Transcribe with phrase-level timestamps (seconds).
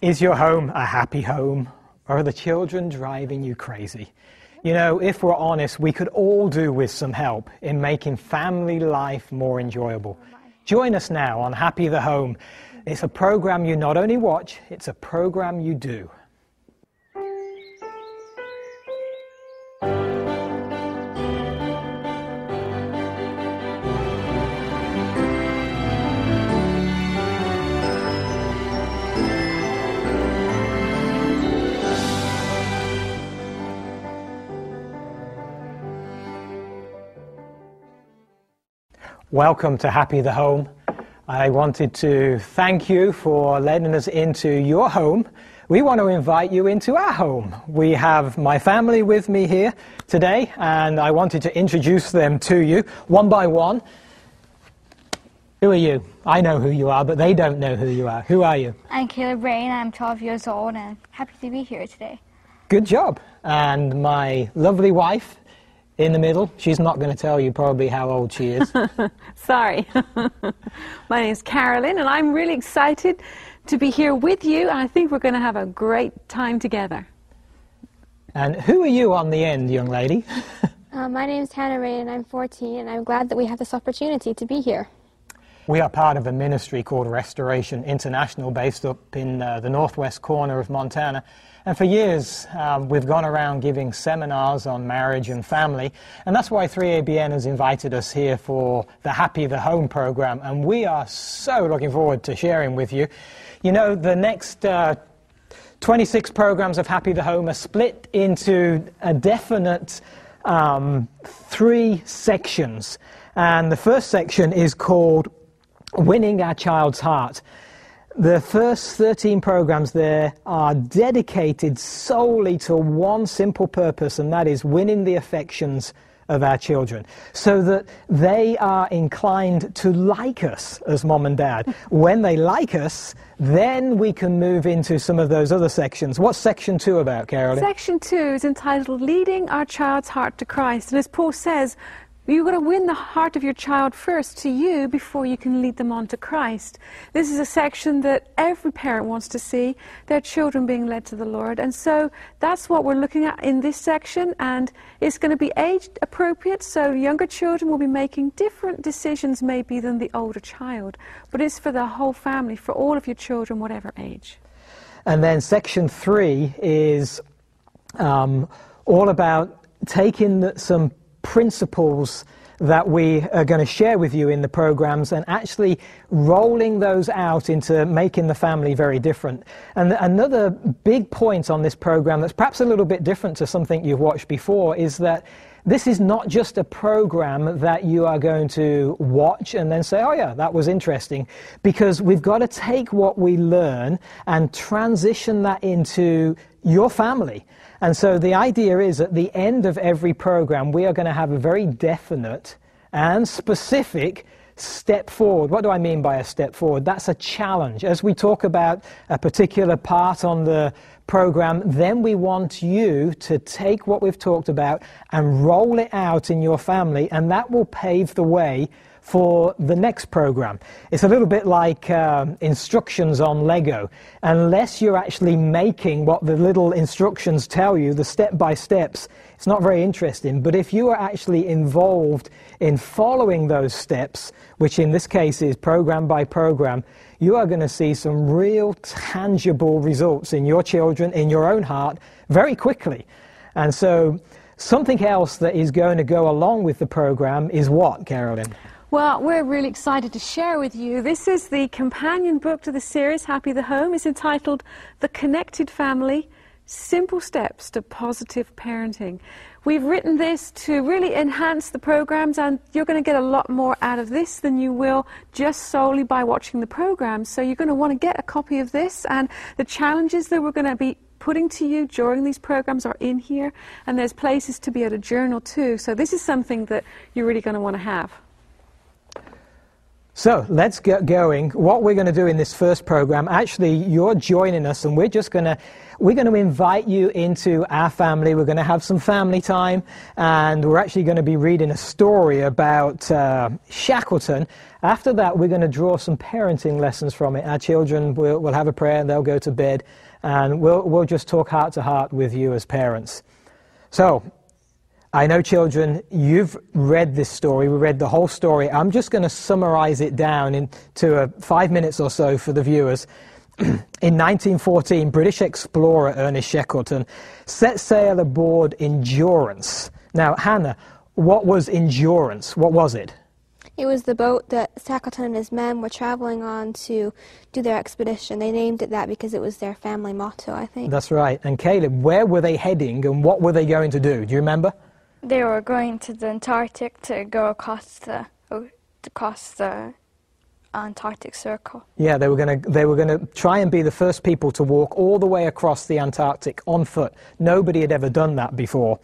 [0.00, 1.68] Is your home a happy home?
[2.08, 4.12] Or are the children driving you crazy?
[4.64, 8.80] You know, if we're honest, we could all do with some help in making family
[8.80, 10.18] life more enjoyable.
[10.64, 12.36] Join us now on Happy the Home.
[12.86, 16.10] It's a program you not only watch, it's a program you do.
[39.32, 40.68] Welcome to Happy the Home.
[41.26, 45.26] I wanted to thank you for letting us into your home.
[45.70, 47.56] We want to invite you into our home.
[47.66, 49.72] We have my family with me here
[50.06, 53.80] today, and I wanted to introduce them to you one by one.
[55.62, 56.04] Who are you?
[56.26, 58.20] I know who you are, but they don't know who you are.
[58.28, 58.74] Who are you?
[58.90, 59.66] I'm Caleb Ray.
[59.66, 62.20] I'm 12 years old and happy to be here today.
[62.68, 63.18] Good job.
[63.44, 65.36] And my lovely wife,
[66.04, 66.52] in the middle.
[66.56, 68.72] She's not going to tell you probably how old she is.
[69.34, 69.86] Sorry.
[71.08, 73.22] My name is Carolyn, and I'm really excited
[73.66, 76.58] to be here with you, and I think we're going to have a great time
[76.58, 77.06] together.
[78.34, 80.24] And who are you on the end, young lady?
[80.92, 83.58] uh, my name is Hannah Ray, and I'm 14, and I'm glad that we have
[83.58, 84.88] this opportunity to be here.
[85.68, 90.20] We are part of a ministry called Restoration International based up in uh, the northwest
[90.20, 91.22] corner of Montana.
[91.64, 95.92] And for years, um, we've gone around giving seminars on marriage and family.
[96.26, 100.40] And that's why 3ABN has invited us here for the Happy the Home program.
[100.42, 103.06] And we are so looking forward to sharing with you.
[103.62, 104.96] You know, the next uh,
[105.80, 110.00] 26 programs of Happy the Home are split into a definite
[110.44, 112.98] um, three sections.
[113.36, 115.28] And the first section is called
[115.94, 117.40] Winning Our Child's Heart.
[118.16, 124.64] The first 13 programs there are dedicated solely to one simple purpose, and that is
[124.64, 125.94] winning the affections
[126.28, 131.74] of our children so that they are inclined to like us as mom and dad.
[131.90, 136.18] when they like us, then we can move into some of those other sections.
[136.18, 137.58] What's section two about, Carolyn?
[137.58, 140.92] Section two is entitled Leading Our Child's Heart to Christ.
[140.92, 141.76] And as Paul says,
[142.24, 145.60] You've got to win the heart of your child first to you before you can
[145.60, 146.78] lead them on to Christ.
[147.12, 149.74] This is a section that every parent wants to see
[150.06, 151.58] their children being led to the Lord.
[151.58, 154.36] And so that's what we're looking at in this section.
[154.38, 156.62] And it's going to be age appropriate.
[156.62, 160.96] So younger children will be making different decisions, maybe, than the older child.
[161.32, 164.38] But it's for the whole family, for all of your children, whatever age.
[165.06, 167.20] And then section three is
[167.98, 168.48] um,
[168.84, 172.24] all about taking some principles
[172.58, 177.08] that we are going to share with you in the programs and actually rolling those
[177.08, 179.42] out into making the family very different.
[179.74, 183.84] And another big point on this program that's perhaps a little bit different to something
[183.84, 185.26] you've watched before is that
[185.64, 190.02] this is not just a program that you are going to watch and then say,
[190.02, 191.26] oh, yeah, that was interesting.
[191.62, 197.44] Because we've got to take what we learn and transition that into your family.
[197.82, 201.12] And so the idea is at the end of every program, we are going to
[201.12, 202.56] have a very definite
[202.92, 205.50] and specific step forward.
[205.50, 206.84] What do I mean by a step forward?
[206.84, 207.84] That's a challenge.
[207.84, 210.72] As we talk about a particular part on the
[211.08, 216.30] program, then we want you to take what we've talked about and roll it out
[216.30, 218.68] in your family, and that will pave the way
[219.02, 220.60] for the next program.
[220.92, 223.90] It's a little bit like um, instructions on Lego.
[224.22, 229.46] Unless you're actually making what the little instructions tell you, the step by steps, it's
[229.46, 230.40] not very interesting.
[230.40, 232.30] But if you are actually involved
[232.60, 236.84] in following those steps, which in this case is program by program,
[237.18, 241.64] you are going to see some real tangible results in your children, in your own
[241.64, 241.98] heart,
[242.28, 243.04] very quickly.
[243.56, 244.20] And so,
[244.58, 248.54] something else that is going to go along with the program is what, Carolyn?
[248.92, 251.00] Well, we're really excited to share with you.
[251.00, 253.94] This is the companion book to the series, Happy the Home.
[253.94, 254.62] It's entitled
[255.00, 256.28] The Connected Family
[256.66, 259.18] Simple Steps to Positive Parenting.
[259.64, 263.48] We've written this to really enhance the programs, and you're going to get a lot
[263.48, 267.30] more out of this than you will just solely by watching the programs.
[267.30, 270.42] So, you're going to want to get a copy of this, and the challenges that
[270.42, 273.54] we're going to be putting to you during these programs are in here,
[273.86, 275.78] and there's places to be able to journal too.
[275.78, 276.84] So, this is something that
[277.14, 278.12] you're really going to want to have.
[280.14, 281.50] So let's get going.
[281.50, 285.08] What we're going to do in this first program, actually, you're joining us, and we're
[285.08, 285.56] just going to
[285.98, 288.34] we're going to invite you into our family.
[288.34, 289.82] We're going to have some family time,
[290.18, 294.46] and we're actually going to be reading a story about uh, Shackleton.
[294.82, 297.46] After that, we're going to draw some parenting lessons from it.
[297.46, 299.82] Our children will, will have a prayer, and they'll go to bed,
[300.22, 303.22] and we'll we'll just talk heart to heart with you as parents.
[303.90, 304.22] So
[305.14, 307.68] I know, children, you've read this story.
[307.68, 308.70] We read the whole story.
[308.70, 312.62] I'm just going to summarize it down into uh, five minutes or so for the
[312.62, 313.06] viewers.
[313.58, 313.76] in
[314.16, 317.04] 1914, British explorer Ernest Shackleton
[317.44, 319.90] set sail aboard Endurance.
[320.14, 320.78] Now, Hannah,
[321.12, 322.56] what was Endurance?
[322.56, 323.12] What was it?
[323.76, 327.12] It was the boat that Shackleton and his men were traveling on to
[327.52, 328.38] do their expedition.
[328.38, 330.90] They named it that because it was their family motto, I think.
[330.90, 331.38] That's right.
[331.44, 334.24] And Caleb, where were they heading and what were they going to do?
[334.24, 334.72] Do you remember?
[335.22, 338.68] They were going to the Antarctic to go across the oh,
[339.04, 339.94] across the
[340.74, 341.84] Antarctic Circle.
[341.96, 344.50] Yeah, they were going to they were going to try and be the first people
[344.52, 347.14] to walk all the way across the Antarctic on foot.
[347.38, 348.98] Nobody had ever done that before.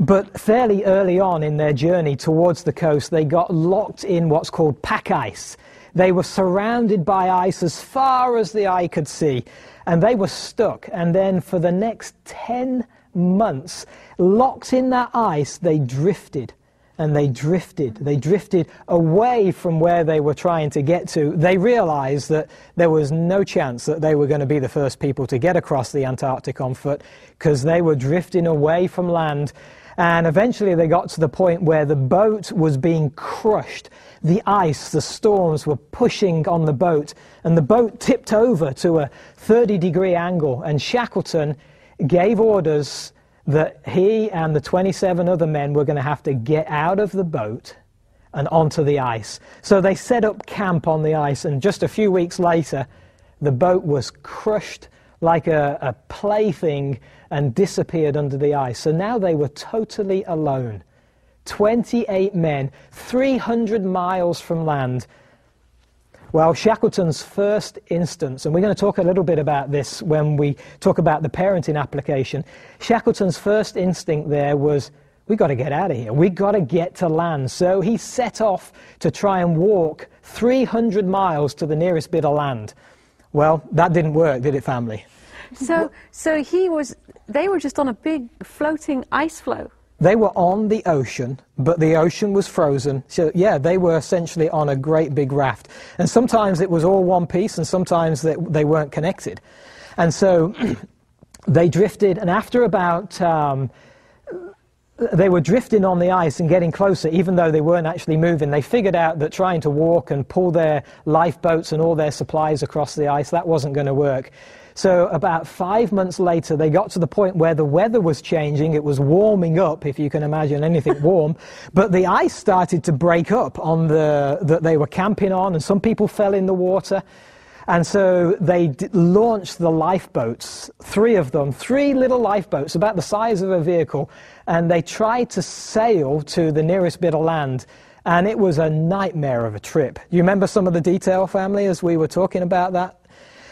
[0.00, 4.48] But fairly early on in their journey towards the coast, they got locked in what's
[4.48, 5.58] called pack ice.
[5.94, 9.44] They were surrounded by ice as far as the eye could see,
[9.86, 10.88] and they were stuck.
[10.92, 12.86] And then for the next 10
[13.18, 13.84] months,
[14.16, 16.54] locked in that ice, they drifted
[16.98, 17.94] and they drifted.
[17.96, 21.32] They drifted away from where they were trying to get to.
[21.36, 24.98] They realized that there was no chance that they were going to be the first
[24.98, 27.02] people to get across the Antarctic on foot
[27.38, 29.52] because they were drifting away from land.
[29.96, 33.90] And eventually they got to the point where the boat was being crushed.
[34.22, 37.14] The ice, the storms were pushing on the boat,
[37.44, 40.62] and the boat tipped over to a 30 degree angle.
[40.62, 41.56] And Shackleton
[42.06, 43.12] gave orders
[43.46, 47.12] that he and the 27 other men were going to have to get out of
[47.12, 47.76] the boat
[48.34, 49.40] and onto the ice.
[49.62, 52.86] So they set up camp on the ice, and just a few weeks later,
[53.40, 54.88] the boat was crushed
[55.20, 57.00] like a, a plaything
[57.30, 58.78] and disappeared under the ice.
[58.78, 60.84] So now they were totally alone.
[61.46, 65.06] 28 men, 300 miles from land,
[66.32, 70.36] well, Shackleton's first instance, and we're going to talk a little bit about this when
[70.36, 72.44] we talk about the parenting application.
[72.80, 74.90] Shackleton's first instinct there was,
[75.26, 76.12] we've got to get out of here.
[76.12, 77.50] We've got to get to land.
[77.50, 82.34] So he set off to try and walk 300 miles to the nearest bit of
[82.34, 82.74] land.
[83.32, 85.06] Well, that didn't work, did it, family?
[85.54, 86.94] So, so he was,
[87.26, 89.70] they were just on a big floating ice floe.
[90.00, 93.02] They were on the ocean, but the ocean was frozen.
[93.08, 95.68] So, yeah, they were essentially on a great big raft.
[95.98, 99.40] And sometimes it was all one piece, and sometimes they, they weren't connected.
[99.96, 100.54] And so
[101.48, 103.20] they drifted, and after about.
[103.20, 103.70] Um,
[105.12, 108.50] they were drifting on the ice and getting closer, even though they weren't actually moving.
[108.50, 112.64] They figured out that trying to walk and pull their lifeboats and all their supplies
[112.64, 114.32] across the ice, that wasn't going to work.
[114.78, 118.74] So, about five months later, they got to the point where the weather was changing.
[118.74, 121.34] It was warming up, if you can imagine anything warm.
[121.74, 125.64] But the ice started to break up on the that they were camping on, and
[125.64, 127.02] some people fell in the water.
[127.66, 133.02] And so they d- launched the lifeboats, three of them, three little lifeboats about the
[133.02, 134.08] size of a vehicle,
[134.46, 137.66] and they tried to sail to the nearest bit of land.
[138.06, 139.98] And it was a nightmare of a trip.
[140.10, 143.00] You remember some of the detail, family, as we were talking about that?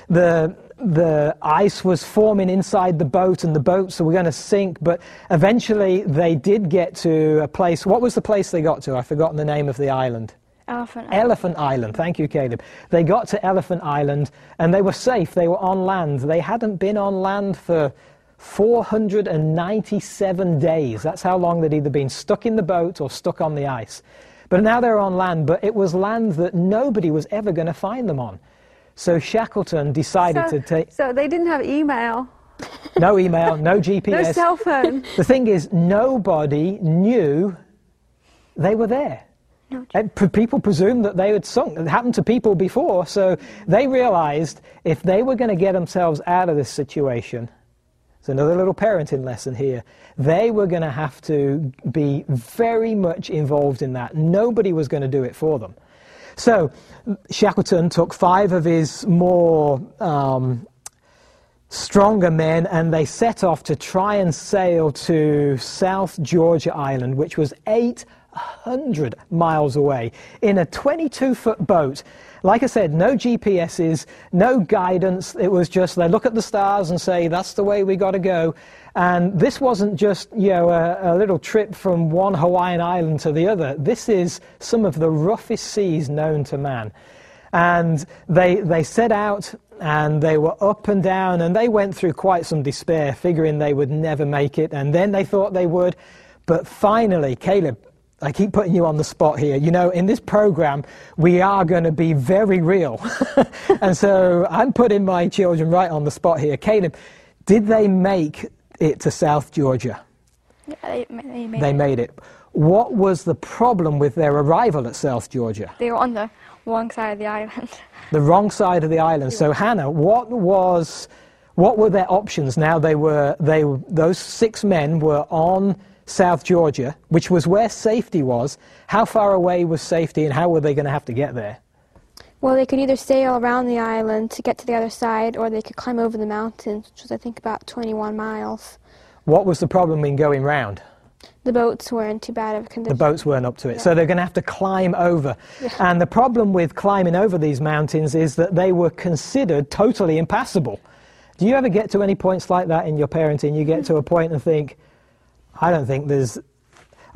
[0.09, 4.79] The, the ice was forming inside the boat and the boats were going to sink,
[4.81, 5.01] but
[5.31, 7.87] eventually they did get to a place.
[7.87, 8.97] What was the place they got to?
[8.97, 10.35] I've forgotten the name of the island.
[10.69, 11.23] Elephant Island.
[11.23, 11.97] Elephant Island.
[11.97, 12.61] Thank you, Caleb.
[12.91, 15.33] They got to Elephant Island and they were safe.
[15.33, 16.21] They were on land.
[16.21, 17.93] They hadn't been on land for
[18.39, 21.03] 497 days.
[21.03, 24.03] That's how long they'd either been stuck in the boat or stuck on the ice.
[24.49, 27.75] But now they're on land, but it was land that nobody was ever going to
[27.75, 28.39] find them on.
[28.97, 32.27] So Shackleton decided So, to take so they didn't have email,
[32.99, 34.07] no email, no GPS.
[34.23, 35.05] no cell phone.
[35.17, 37.57] The thing is, nobody knew
[38.57, 39.23] they were there.
[39.95, 41.79] And p- people presumed that they had sunk.
[41.79, 43.37] It happened to people before, so
[43.67, 47.51] they realized if they were going to get themselves out of this situation,
[48.21, 49.85] it's another little parenting lesson here.
[50.17, 54.17] They were going to have to be very much involved in that.
[54.17, 55.75] Nobody was going to do it for them.
[56.37, 56.71] So
[57.31, 60.67] Shackleton took five of his more um,
[61.71, 67.39] stronger men and they set off to try and sail to South Georgia Island, which
[67.39, 70.13] was 800 miles away
[70.43, 72.03] in a 22 foot boat.
[72.43, 75.35] Like I said, no GPSs, no guidance.
[75.37, 78.13] It was just they look at the stars and say, that's the way we got
[78.13, 78.55] to go.
[78.97, 83.31] And this wasn't just you know, a, a little trip from one Hawaiian island to
[83.31, 83.77] the other.
[83.79, 86.91] This is some of the roughest seas known to man.
[87.53, 92.15] And they, they set out and they were up and down and they went through
[92.15, 94.73] quite some despair, figuring they would never make it.
[94.73, 95.95] And then they thought they would.
[96.47, 97.79] But finally, Caleb,
[98.23, 99.57] I keep putting you on the spot here.
[99.57, 100.85] You know, in this program,
[101.19, 102.99] we are going to be very real.
[103.83, 106.57] and so I'm putting my children right on the spot here.
[106.57, 106.97] Caleb,
[107.45, 108.47] did they make
[108.81, 110.01] it to South Georgia.
[110.67, 111.75] Yeah, they, they made They it.
[111.75, 112.19] made it.
[112.53, 115.73] What was the problem with their arrival at South Georgia?
[115.79, 116.31] They were on the
[116.65, 117.71] wrong side of the island.
[118.13, 119.33] The wrong side of the island.
[119.33, 121.09] So Hannah, what was,
[121.57, 122.57] what were their options?
[122.57, 125.75] Now they were, they, those six men were on
[126.07, 128.59] South Georgia, which was where safety was.
[128.87, 131.59] How far away was safety, and how were they going to have to get there?
[132.41, 135.49] Well, they could either sail around the island to get to the other side, or
[135.49, 138.79] they could climb over the mountains, which was, I think, about 21 miles.
[139.25, 140.83] What was the problem in going round?
[141.45, 143.81] The boats were in too bad of a The boats weren't up to it.
[143.81, 145.37] So they're going to have to climb over.
[145.79, 150.81] And the problem with climbing over these mountains is that they were considered totally impassable.
[151.39, 153.57] Do you ever get to any points like that in your parenting?
[153.57, 154.77] You get to a point and think,
[155.61, 156.39] I don't think there's.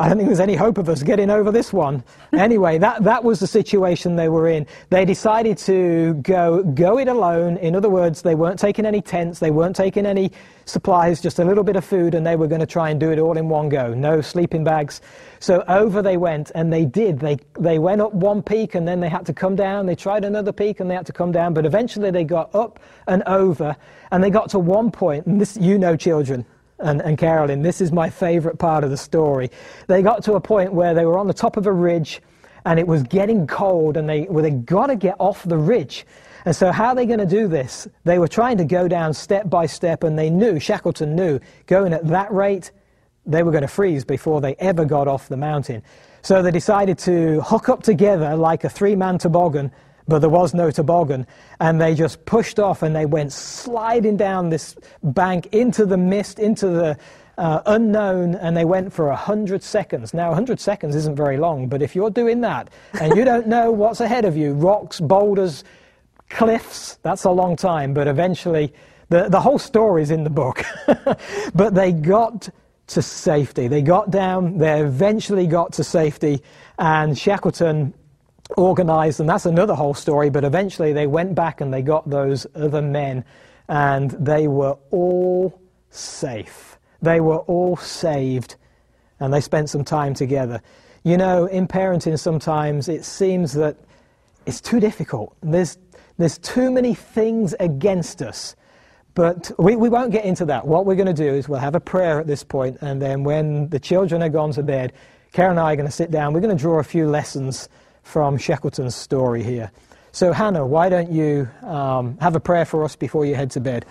[0.00, 2.02] I don't think there's any hope of us getting over this one.
[2.32, 4.66] anyway, that, that was the situation they were in.
[4.88, 7.58] They decided to go, go it alone.
[7.58, 10.32] In other words, they weren't taking any tents, they weren't taking any
[10.64, 13.12] supplies, just a little bit of food, and they were going to try and do
[13.12, 13.92] it all in one go.
[13.92, 15.02] No sleeping bags.
[15.38, 17.18] So over they went, and they did.
[17.18, 19.84] They, they went up one peak, and then they had to come down.
[19.84, 21.52] They tried another peak, and they had to come down.
[21.52, 23.76] But eventually they got up and over,
[24.12, 26.46] and they got to one point, and this, you know, children
[26.80, 29.50] and, and Carolyn, this is my favorite part of the story.
[29.86, 32.20] They got to a point where they were on the top of a ridge
[32.64, 36.06] and it was getting cold and they, well, they got to get off the ridge.
[36.44, 37.86] And so, how are they going to do this?
[38.04, 41.92] They were trying to go down step by step, and they knew, Shackleton knew, going
[41.92, 42.70] at that rate,
[43.26, 45.82] they were going to freeze before they ever got off the mountain.
[46.22, 49.70] So, they decided to hook up together like a three man toboggan
[50.10, 51.26] but there was no toboggan.
[51.60, 56.38] And they just pushed off and they went sliding down this bank into the mist,
[56.38, 56.98] into the
[57.38, 60.12] uh, unknown, and they went for 100 seconds.
[60.12, 62.68] Now, 100 seconds isn't very long, but if you're doing that
[63.00, 65.64] and you don't know what's ahead of you rocks, boulders,
[66.28, 68.74] cliffs that's a long time, but eventually,
[69.08, 70.62] the, the whole story's in the book.
[71.54, 72.48] but they got
[72.88, 73.68] to safety.
[73.68, 76.42] They got down, they eventually got to safety,
[76.78, 77.94] and Shackleton
[78.56, 82.46] organized, and that's another whole story, but eventually they went back and they got those
[82.54, 83.24] other men,
[83.68, 86.78] and they were all safe.
[87.02, 88.56] They were all saved,
[89.20, 90.60] and they spent some time together.
[91.02, 93.76] You know, in parenting, sometimes it seems that
[94.46, 95.36] it's too difficult.
[95.42, 95.78] There's,
[96.18, 98.56] there's too many things against us.
[99.14, 100.66] But we, we won't get into that.
[100.66, 103.24] What we're going to do is we'll have a prayer at this point, and then
[103.24, 104.92] when the children are gone to bed,
[105.32, 106.32] Karen and I are going to sit down.
[106.32, 107.68] We're going to draw a few lessons
[108.02, 109.70] from Shackleton's story here.
[110.12, 113.60] So, Hannah, why don't you um, have a prayer for us before you head to
[113.60, 113.86] bed?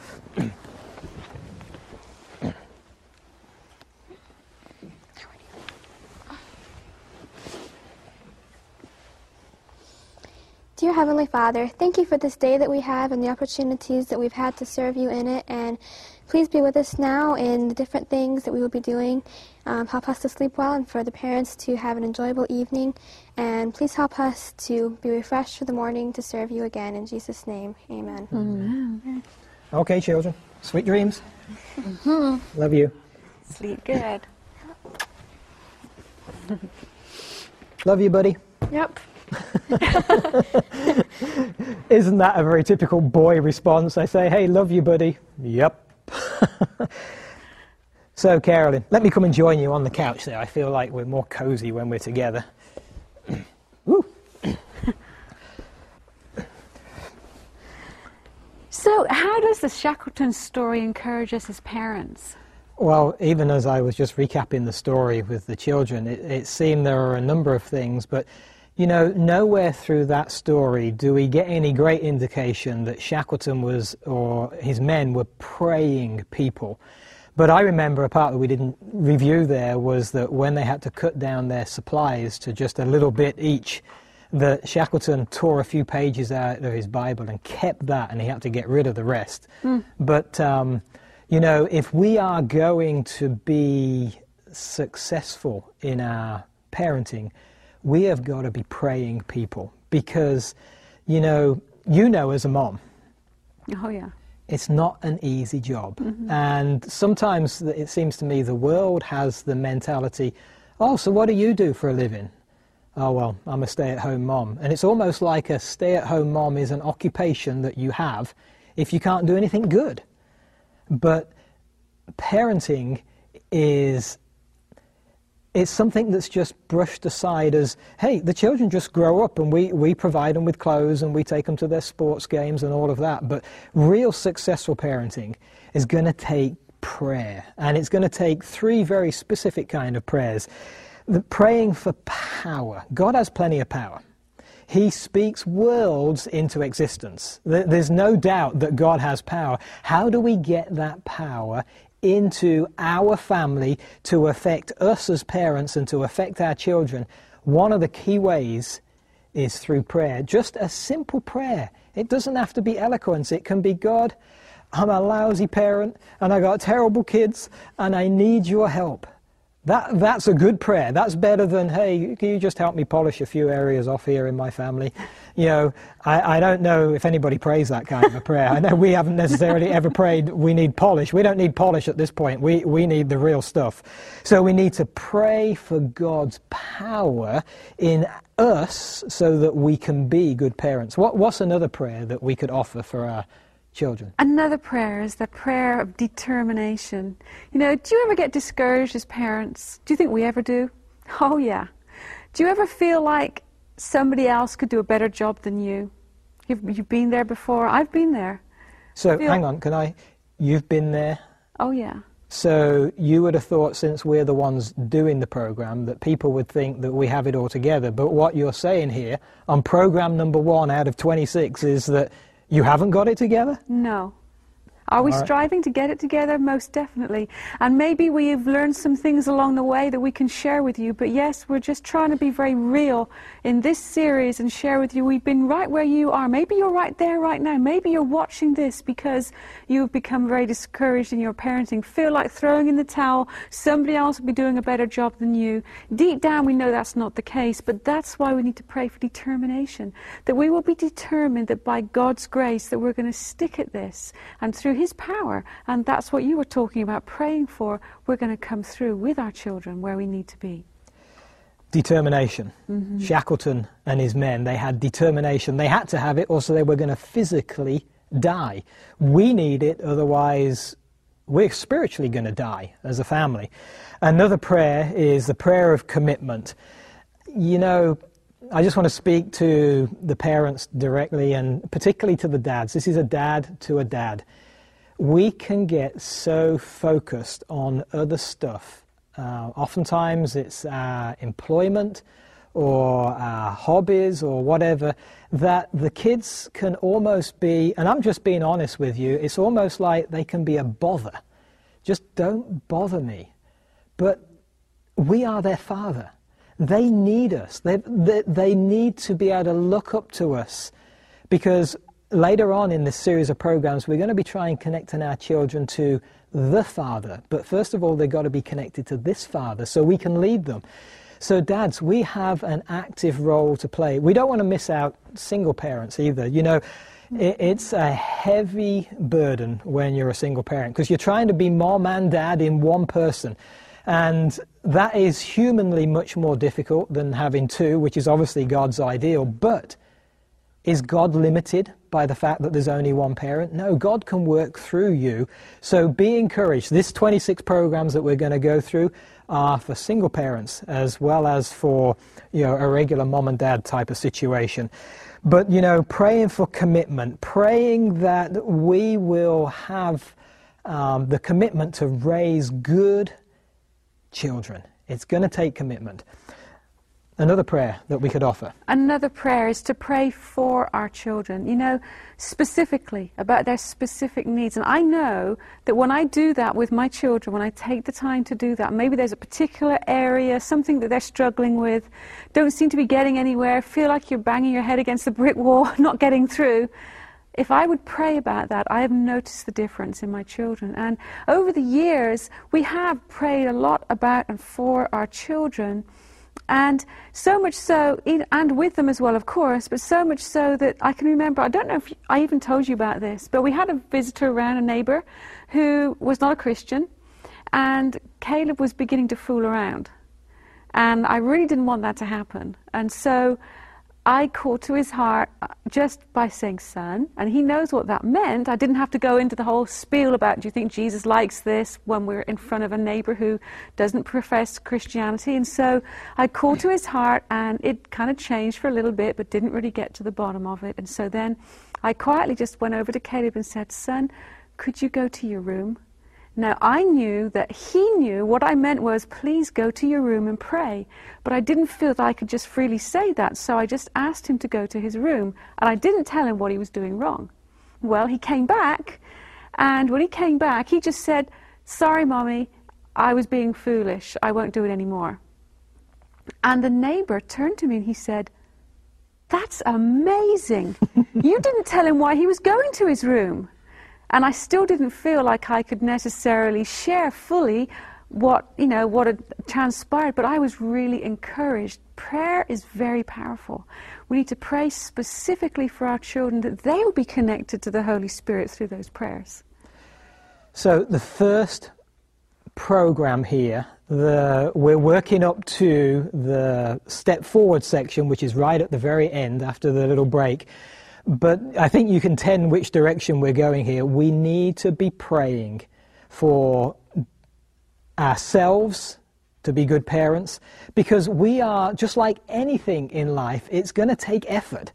[10.80, 14.18] Dear Heavenly Father, thank you for this day that we have and the opportunities that
[14.18, 15.44] we've had to serve you in it.
[15.50, 15.78] And
[16.30, 19.24] please be with us now in the different things that we will be doing.
[19.66, 22.94] Um, help us to sleep well and for the parents to have an enjoyable evening.
[23.36, 26.96] And please help us to be refreshed for the morning to serve you again.
[26.96, 29.24] In Jesus' name, amen.
[29.74, 30.36] Okay, children.
[30.62, 31.24] Sweet dreams.
[32.06, 32.92] Love you.
[33.50, 34.22] Sleep good.
[37.86, 38.38] Love you, buddy.
[38.72, 39.00] Yep.
[41.90, 43.98] Isn't that a very typical boy response?
[43.98, 45.18] I say, hey, love you, buddy.
[45.42, 45.89] Yep.
[48.16, 50.38] so, Carolyn, let me come and join you on the couch there.
[50.38, 52.46] I feel like we're more cozy when we're together.
[58.82, 62.38] So, how does the Shackleton story encourage us as parents?
[62.78, 66.86] Well, even as I was just recapping the story with the children, it, it seemed
[66.86, 68.26] there are a number of things, but
[68.80, 73.94] you know, nowhere through that story do we get any great indication that Shackleton was,
[74.06, 76.80] or his men were praying people.
[77.36, 80.82] But I remember a part that we didn't review there was that when they had
[80.84, 83.84] to cut down their supplies to just a little bit each,
[84.32, 88.28] that Shackleton tore a few pages out of his Bible and kept that, and he
[88.28, 89.50] had to get rid of the rest.
[90.00, 90.82] But, um,
[91.28, 94.18] you know, if we are going to be
[94.54, 97.32] successful in our parenting,
[97.84, 100.56] we have got to be praying people because,
[101.08, 102.80] you know, you know as a mom,
[103.84, 104.10] Oh, yeah.
[104.48, 105.98] it's not an easy job.
[105.98, 106.30] Mm-hmm.
[106.30, 110.34] And sometimes it seems to me the world has the mentality,
[110.80, 112.30] oh, so what do you do for a living?
[112.98, 114.58] Oh, well, I'm a stay at home mom.
[114.62, 118.34] And it's almost like a stay at home mom is an occupation that you have
[118.76, 120.04] if you can't do anything good.
[120.90, 121.32] But
[122.18, 123.02] parenting
[123.52, 124.18] is
[125.54, 129.74] it's something that's just brushed aside as, hey, the children just grow up and we,
[129.74, 132.92] we provide them with clothes and we take them to their sports games and all
[132.92, 133.28] of that.
[133.28, 135.36] But real successful parenting
[135.74, 137.46] is going to take prayer.
[137.58, 140.48] And it's going to take three very specific kind of prayers.
[141.08, 142.86] The praying for power.
[142.94, 144.02] God has plenty of power.
[144.68, 147.42] He speaks worlds into existence.
[147.44, 149.58] There's no doubt that God has power.
[149.82, 151.66] How do we get that power
[152.02, 157.06] into our family to affect us as parents and to affect our children?
[157.44, 158.82] One of the key ways
[159.34, 160.22] is through prayer.
[160.24, 161.72] Just a simple prayer.
[161.96, 163.32] It doesn't have to be eloquence.
[163.32, 164.16] It can be God,
[164.72, 169.08] I'm a lousy parent and I got terrible kids and I need your help.
[169.66, 170.92] That, that's a good prayer.
[170.92, 174.26] That's better than, hey, can you just help me polish a few areas off here
[174.28, 174.94] in my family?
[175.40, 178.50] You know, I, I don't know if anybody prays that kind of a prayer.
[178.50, 181.14] I know we haven't necessarily ever prayed, we need polish.
[181.14, 182.42] We don't need polish at this point.
[182.42, 183.82] We, we need the real stuff.
[184.26, 187.42] So we need to pray for God's power
[187.78, 188.06] in
[188.38, 190.98] us so that we can be good parents.
[190.98, 193.26] What, what's another prayer that we could offer for our
[193.72, 194.12] children?
[194.20, 197.16] Another prayer is the prayer of determination.
[197.54, 199.80] You know, do you ever get discouraged as parents?
[199.86, 200.70] Do you think we ever do?
[201.22, 201.68] Oh, yeah.
[202.34, 203.44] Do you ever feel like
[203.80, 205.92] somebody else could do a better job than you?
[206.48, 207.68] You've, you've been there before.
[207.68, 208.42] I've been there.
[208.96, 209.96] So Feel- hang on, can I?
[210.38, 211.20] You've been there.
[211.60, 212.00] Oh, yeah.
[212.30, 216.48] So you would have thought, since we're the ones doing the program, that people would
[216.48, 217.90] think that we have it all together.
[217.92, 222.12] But what you're saying here on program number one out of 26 is that
[222.48, 223.60] you haven't got it together.
[223.68, 224.14] No.
[224.90, 225.26] Are we All right.
[225.26, 226.38] striving to get it together?
[226.40, 227.30] Most definitely.
[227.60, 230.94] And maybe we've learned some things along the way that we can share with you.
[230.94, 233.10] But yes, we're just trying to be very real
[233.44, 235.06] in this series and share with you.
[235.06, 236.28] We've been right where you are.
[236.28, 237.58] Maybe you're right there right now.
[237.58, 239.32] Maybe you're watching this because
[239.68, 243.30] you've become very discouraged in your parenting, feel like throwing in the towel.
[243.52, 245.62] Somebody else will be doing a better job than you.
[245.94, 247.62] Deep down, we know that's not the case.
[247.62, 249.94] But that's why we need to pray for determination.
[250.26, 253.72] That we will be determined that by God's grace that we're going to stick at
[253.72, 258.16] this and through his power and that's what you were talking about praying for we're
[258.16, 260.66] going to come through with our children where we need to be
[261.72, 262.52] Determination.
[262.70, 263.00] Mm-hmm.
[263.00, 265.58] Shackleton and his men, they had determination.
[265.58, 267.86] They had to have it, or so they were going to physically
[268.20, 268.64] die.
[268.98, 270.76] We need it, otherwise,
[271.28, 273.52] we're spiritually going to die as a family.
[274.02, 276.56] Another prayer is the prayer of commitment.
[277.28, 278.00] You know,
[278.52, 282.74] I just want to speak to the parents directly and particularly to the dads.
[282.74, 284.24] This is a dad to a dad.
[285.00, 288.84] We can get so focused on other stuff.
[289.18, 292.04] Uh, oftentimes it's our employment
[292.54, 294.94] or our hobbies or whatever
[295.32, 299.80] that the kids can almost be, and I'm just being honest with you, it's almost
[299.80, 301.22] like they can be a bother.
[301.82, 303.34] Just don't bother me.
[303.96, 304.30] But
[304.98, 306.12] we are their father.
[306.60, 307.62] They need us.
[307.62, 310.74] They, they, they need to be able to look up to us
[311.30, 311.78] because
[312.12, 315.68] later on in this series of programs, we're going to be trying connecting our children
[315.68, 316.02] to
[316.34, 317.22] the Father.
[317.30, 320.22] But first of all, they've got to be connected to this Father so we can
[320.22, 320.64] lead them.
[321.20, 324.00] So, dads, we have an active role to play.
[324.00, 326.26] We don't want to miss out single parents either.
[326.26, 326.62] You know,
[327.18, 331.50] it, it's a heavy burden when you're a single parent because you're trying to be
[331.50, 333.36] mom and dad in one person.
[333.86, 339.26] And that is humanly much more difficult than having two, which is obviously God's ideal.
[339.26, 339.76] But
[340.64, 343.54] is God limited by the fact that there's only one parent?
[343.54, 345.28] No, God can work through you.
[345.62, 346.72] So be encouraged.
[346.72, 348.92] This 26 programs that we're going to go through
[349.30, 351.96] are for single parents as well as for
[352.32, 354.70] you know a regular mom and dad type of situation.
[355.24, 360.16] But you know, praying for commitment, praying that we will have
[360.66, 363.14] um, the commitment to raise good
[364.12, 364.64] children.
[364.88, 366.04] It's going to take commitment.
[367.20, 368.54] Another prayer that we could offer.
[368.70, 371.78] Another prayer is to pray for our children, you know,
[372.16, 374.56] specifically about their specific needs.
[374.56, 377.92] And I know that when I do that with my children, when I take the
[377.92, 381.90] time to do that, maybe there's a particular area, something that they're struggling with,
[382.32, 385.36] don't seem to be getting anywhere, feel like you're banging your head against the brick
[385.36, 386.70] wall, not getting through.
[387.34, 390.74] If I would pray about that, I have noticed the difference in my children.
[390.76, 395.84] And over the years, we have prayed a lot about and for our children.
[396.48, 398.00] And so much so,
[398.32, 401.44] and with them as well, of course, but so much so that I can remember,
[401.44, 404.30] I don't know if I even told you about this, but we had a visitor
[404.30, 405.04] around, a neighbour,
[405.50, 406.88] who was not a Christian,
[407.54, 409.92] and Caleb was beginning to fool around.
[410.74, 412.56] And I really didn't want that to happen.
[412.74, 413.38] And so
[414.06, 418.04] I called to his heart uh, just by saying son, and he knows what that
[418.04, 418.48] meant.
[418.48, 421.42] I didn't have to go into the whole spiel about do you think Jesus likes
[421.42, 423.40] this when we're in front of a neighbor who
[423.76, 425.36] doesn't profess Christianity.
[425.36, 425.82] And so
[426.18, 429.30] I called to his heart, and it kind of changed for a little bit, but
[429.30, 430.76] didn't really get to the bottom of it.
[430.78, 431.36] And so then
[431.84, 434.10] I quietly just went over to Caleb and said, Son,
[434.58, 435.78] could you go to your room?
[436.36, 440.28] Now, I knew that he knew what I meant was, please go to your room
[440.28, 440.88] and pray.
[441.24, 444.28] But I didn't feel that I could just freely say that, so I just asked
[444.28, 446.98] him to go to his room, and I didn't tell him what he was doing
[446.98, 447.30] wrong.
[447.82, 449.02] Well, he came back,
[449.58, 451.30] and when he came back, he just said,
[451.66, 452.50] Sorry, Mommy,
[452.96, 454.16] I was being foolish.
[454.24, 455.20] I won't do it anymore.
[456.44, 458.32] And the neighbor turned to me and he said,
[459.30, 460.76] That's amazing.
[461.14, 463.50] you didn't tell him why he was going to his room.
[464.12, 467.70] And I still didn't feel like I could necessarily share fully
[468.10, 471.80] what, you know, what had transpired, but I was really encouraged.
[471.96, 473.68] Prayer is very powerful.
[474.10, 477.84] We need to pray specifically for our children that they will be connected to the
[477.84, 479.44] Holy Spirit through those prayers.
[480.54, 481.70] So the first
[482.56, 488.72] program here, the, we're working up to the step forward section, which is right at
[488.72, 490.48] the very end after the little break.
[491.10, 493.84] But I think you can tell which direction we're going here.
[493.84, 495.62] We need to be praying
[496.08, 496.76] for
[497.98, 499.00] ourselves
[499.42, 500.40] to be good parents
[500.76, 504.72] because we are, just like anything in life, it's going to take effort.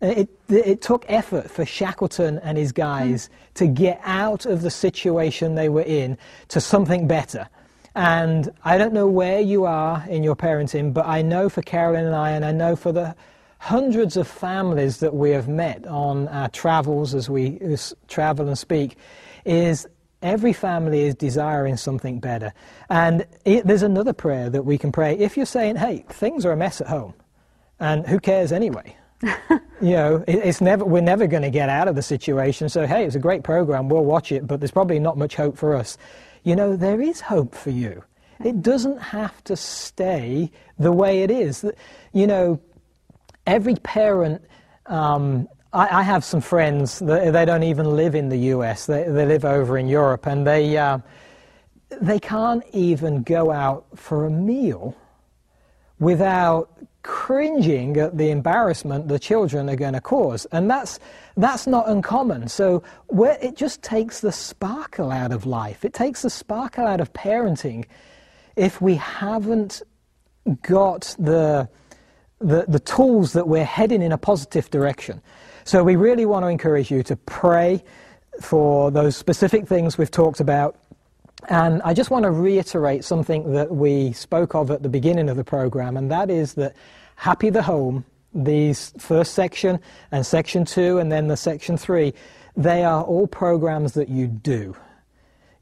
[0.00, 3.54] It, it, took effort for Shackleton and his guys mm.
[3.54, 7.48] to get out of the situation they were in to something better.
[7.94, 12.04] And I don't know where you are in your parenting, but I know for Carolyn
[12.04, 13.14] and I, and I know for the
[13.58, 17.58] hundreds of families that we have met on our travels as we
[18.06, 18.96] travel and speak
[19.44, 19.86] is
[20.22, 22.52] every family is desiring something better.
[22.88, 26.52] And it, there's another prayer that we can pray if you're saying, hey, things are
[26.52, 27.14] a mess at home,
[27.80, 28.96] and who cares anyway?
[29.22, 29.30] you
[29.80, 32.68] know, it, it's never, we're never going to get out of the situation.
[32.68, 35.56] So, hey, it's a great program, we'll watch it, but there's probably not much hope
[35.56, 35.98] for us.
[36.44, 38.04] You know, there is hope for you.
[38.44, 41.64] It doesn't have to stay the way it is.
[42.12, 42.60] You know,
[43.48, 44.42] every parent,
[44.86, 49.04] um, I, I, have some friends, that, they don't even live in the US, they,
[49.04, 50.98] they live over in Europe, and they, uh,
[52.00, 54.94] they can't even go out for a meal
[55.98, 56.70] without
[57.02, 60.46] cringing at the embarrassment the children are going to cause.
[60.52, 61.00] And that's,
[61.38, 62.48] that's not uncommon.
[62.48, 67.00] So where it just takes the sparkle out of life, it takes the sparkle out
[67.00, 67.86] of parenting
[68.56, 69.82] if we haven't
[70.62, 71.68] got the
[72.40, 75.20] the, the tools that we're heading in a positive direction.
[75.64, 77.82] So we really want to encourage you to pray
[78.40, 80.76] for those specific things we've talked about.
[81.48, 85.36] And I just want to reiterate something that we spoke of at the beginning of
[85.36, 86.74] the program, and that is that
[87.16, 89.80] Happy the Home, these first section
[90.12, 92.12] and section two, and then the section three,
[92.56, 94.76] they are all programs that you do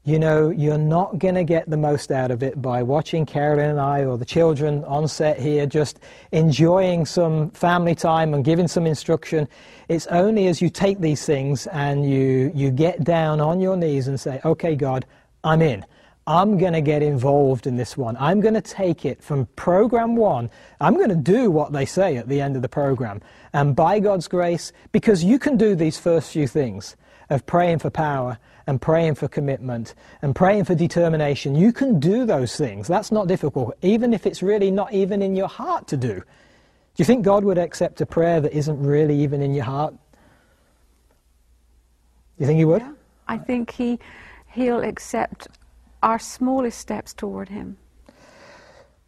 [0.07, 3.71] you know, you're not going to get the most out of it by watching Carolyn
[3.71, 5.99] and I or the children on set here just
[6.31, 9.49] enjoying some family time and giving some instruction.
[9.89, 14.07] It's only as you take these things and you, you get down on your knees
[14.07, 15.05] and say, okay, God,
[15.43, 15.85] I'm in.
[16.25, 18.15] I'm going to get involved in this one.
[18.17, 20.49] I'm going to take it from program one.
[20.79, 23.21] I'm going to do what they say at the end of the program.
[23.51, 26.95] And by God's grace, because you can do these first few things
[27.29, 31.55] of praying for power and praying for commitment and praying for determination.
[31.55, 32.87] You can do those things.
[32.87, 36.15] That's not difficult, even if it's really not even in your heart to do.
[36.15, 36.23] Do
[36.97, 39.93] you think God would accept a prayer that isn't really even in your heart?
[42.37, 42.81] You think He would?
[42.81, 42.93] Yeah,
[43.27, 43.99] I think He
[44.47, 45.47] He'll accept
[46.03, 47.77] our smallest steps toward Him.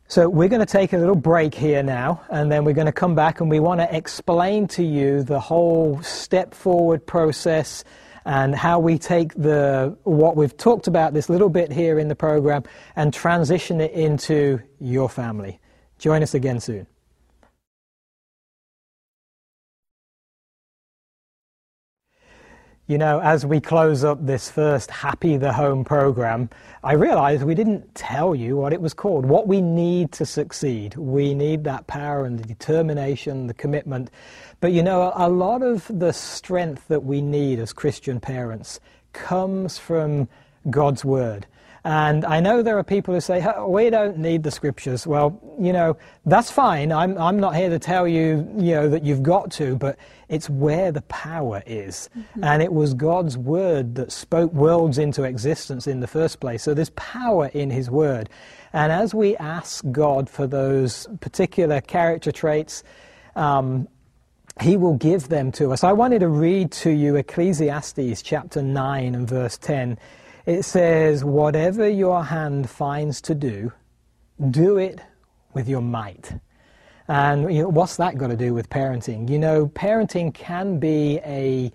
[0.07, 2.91] So we're going to take a little break here now, and then we're going to
[2.91, 7.83] come back and we want to explain to you the whole step forward process
[8.25, 12.15] and how we take the what we've talked about this little bit here in the
[12.15, 12.63] program
[12.95, 15.59] and transition it into your family.
[15.97, 16.87] Join us again soon.
[22.89, 26.49] You know, as we close up this first Happy the Home program,
[26.83, 29.27] I realize we didn't tell you what it was called.
[29.27, 30.95] What we need to succeed.
[30.95, 34.09] We need that power and the determination, the commitment.
[34.59, 38.79] But you know, a lot of the strength that we need as Christian parents
[39.13, 40.27] comes from
[40.71, 41.45] God's Word.
[41.83, 45.07] And I know there are people who say, oh, we don't need the scriptures.
[45.07, 46.91] Well, you know, that's fine.
[46.91, 50.49] I'm, I'm not here to tell you, you know, that you've got to, but it's
[50.49, 52.09] where the power is.
[52.17, 52.43] Mm-hmm.
[52.43, 56.63] And it was God's word that spoke worlds into existence in the first place.
[56.63, 58.29] So there's power in his word.
[58.73, 62.83] And as we ask God for those particular character traits,
[63.35, 63.87] um,
[64.61, 65.83] he will give them to us.
[65.83, 69.97] I wanted to read to you Ecclesiastes chapter 9 and verse 10.
[70.45, 73.71] It says, Whatever your hand finds to do,
[74.51, 74.99] do it
[75.53, 76.33] with your might.
[77.07, 79.29] And you know, what's that got to do with parenting?
[79.29, 81.71] You know, parenting can be a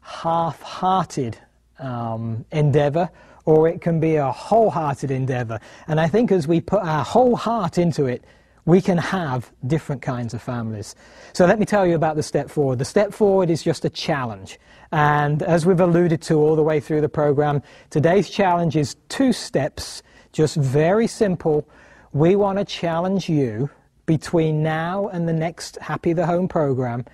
[0.00, 1.36] half hearted
[1.78, 3.10] um, endeavor
[3.46, 5.60] or it can be a wholehearted endeavor.
[5.86, 8.24] And I think as we put our whole heart into it,
[8.66, 10.94] we can have different kinds of families.
[11.32, 12.80] So let me tell you about the step forward.
[12.80, 14.58] The step forward is just a challenge.
[14.92, 19.32] And as we've alluded to all the way through the program, today's challenge is two
[19.32, 20.02] steps,
[20.32, 21.68] just very simple.
[22.12, 23.70] We want to challenge you
[24.04, 27.04] between now and the next Happy the Home program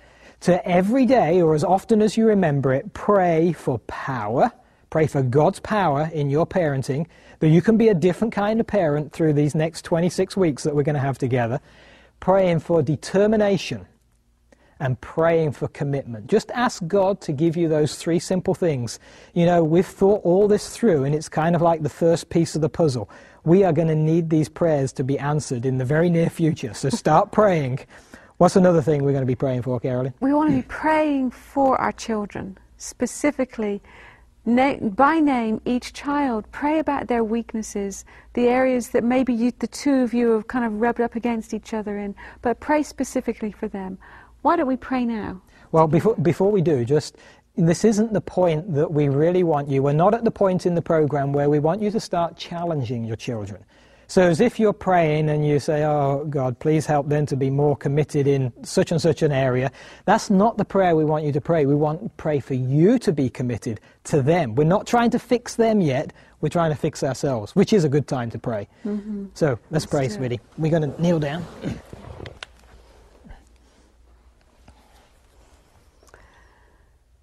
[0.41, 4.51] to every day, or as often as you remember it, pray for power
[4.93, 7.07] Pray for God's power in your parenting,
[7.39, 10.75] that you can be a different kind of parent through these next 26 weeks that
[10.75, 11.59] we're going to have together.
[12.19, 13.87] Praying for determination
[14.79, 16.27] and praying for commitment.
[16.27, 18.99] Just ask God to give you those three simple things.
[19.33, 22.53] You know, we've thought all this through, and it's kind of like the first piece
[22.53, 23.09] of the puzzle.
[23.45, 26.75] We are going to need these prayers to be answered in the very near future.
[26.75, 27.79] So start praying.
[28.37, 30.13] What's another thing we're going to be praying for, Carolyn?
[30.19, 33.81] We want to be praying for our children, specifically
[34.45, 36.45] Na- by name each child.
[36.51, 38.03] Pray about their weaknesses,
[38.33, 41.53] the areas that maybe you, the two of you have kind of rubbed up against
[41.53, 43.97] each other in, but pray specifically for them.
[44.41, 45.41] Why don't we pray now?
[45.71, 47.15] Well, before, before we do, just
[47.55, 49.81] this isn't the point that we really want you.
[49.81, 53.05] We're not at the point in the program where we want you to start challenging
[53.05, 53.63] your children.
[54.07, 57.49] So, as if you're praying and you say, Oh, God, please help them to be
[57.49, 59.71] more committed in such and such an area,
[60.05, 61.65] that's not the prayer we want you to pray.
[61.65, 64.55] We want to pray for you to be committed to them.
[64.55, 67.89] We're not trying to fix them yet, we're trying to fix ourselves, which is a
[67.89, 68.67] good time to pray.
[68.85, 69.27] Mm-hmm.
[69.33, 70.17] So, let's that's pray, true.
[70.17, 70.39] sweetie.
[70.57, 71.45] We're going to kneel down.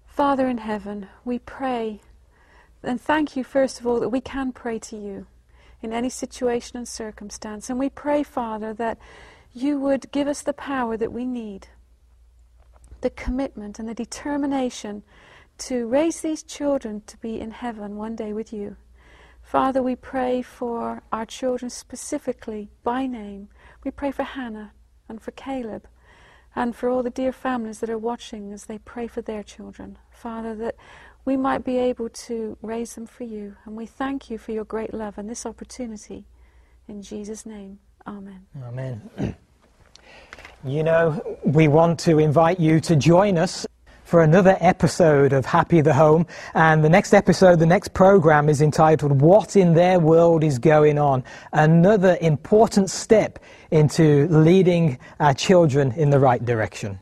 [0.07, 2.01] Father in heaven, we pray
[2.83, 5.27] and thank you, first of all, that we can pray to you
[5.81, 7.69] in any situation and circumstance.
[7.69, 8.97] And we pray, Father, that
[9.53, 11.67] you would give us the power that we need,
[13.01, 15.03] the commitment and the determination
[15.57, 18.77] to raise these children to be in heaven one day with you.
[19.43, 23.49] Father, we pray for our children specifically by name.
[23.83, 24.71] We pray for Hannah
[25.09, 25.87] and for Caleb
[26.55, 29.97] and for all the dear families that are watching as they pray for their children.
[30.09, 30.75] Father, that
[31.25, 33.55] we might be able to raise them for you.
[33.65, 36.25] And we thank you for your great love and this opportunity.
[36.87, 38.45] In Jesus' name, Amen.
[38.63, 39.35] Amen.
[40.63, 43.65] You know, we want to invite you to join us
[44.03, 46.27] for another episode of Happy the Home.
[46.53, 50.99] And the next episode, the next program is entitled What in Their World is Going
[50.99, 51.23] On?
[51.53, 53.39] Another important step
[53.71, 56.99] into leading our children in the right direction.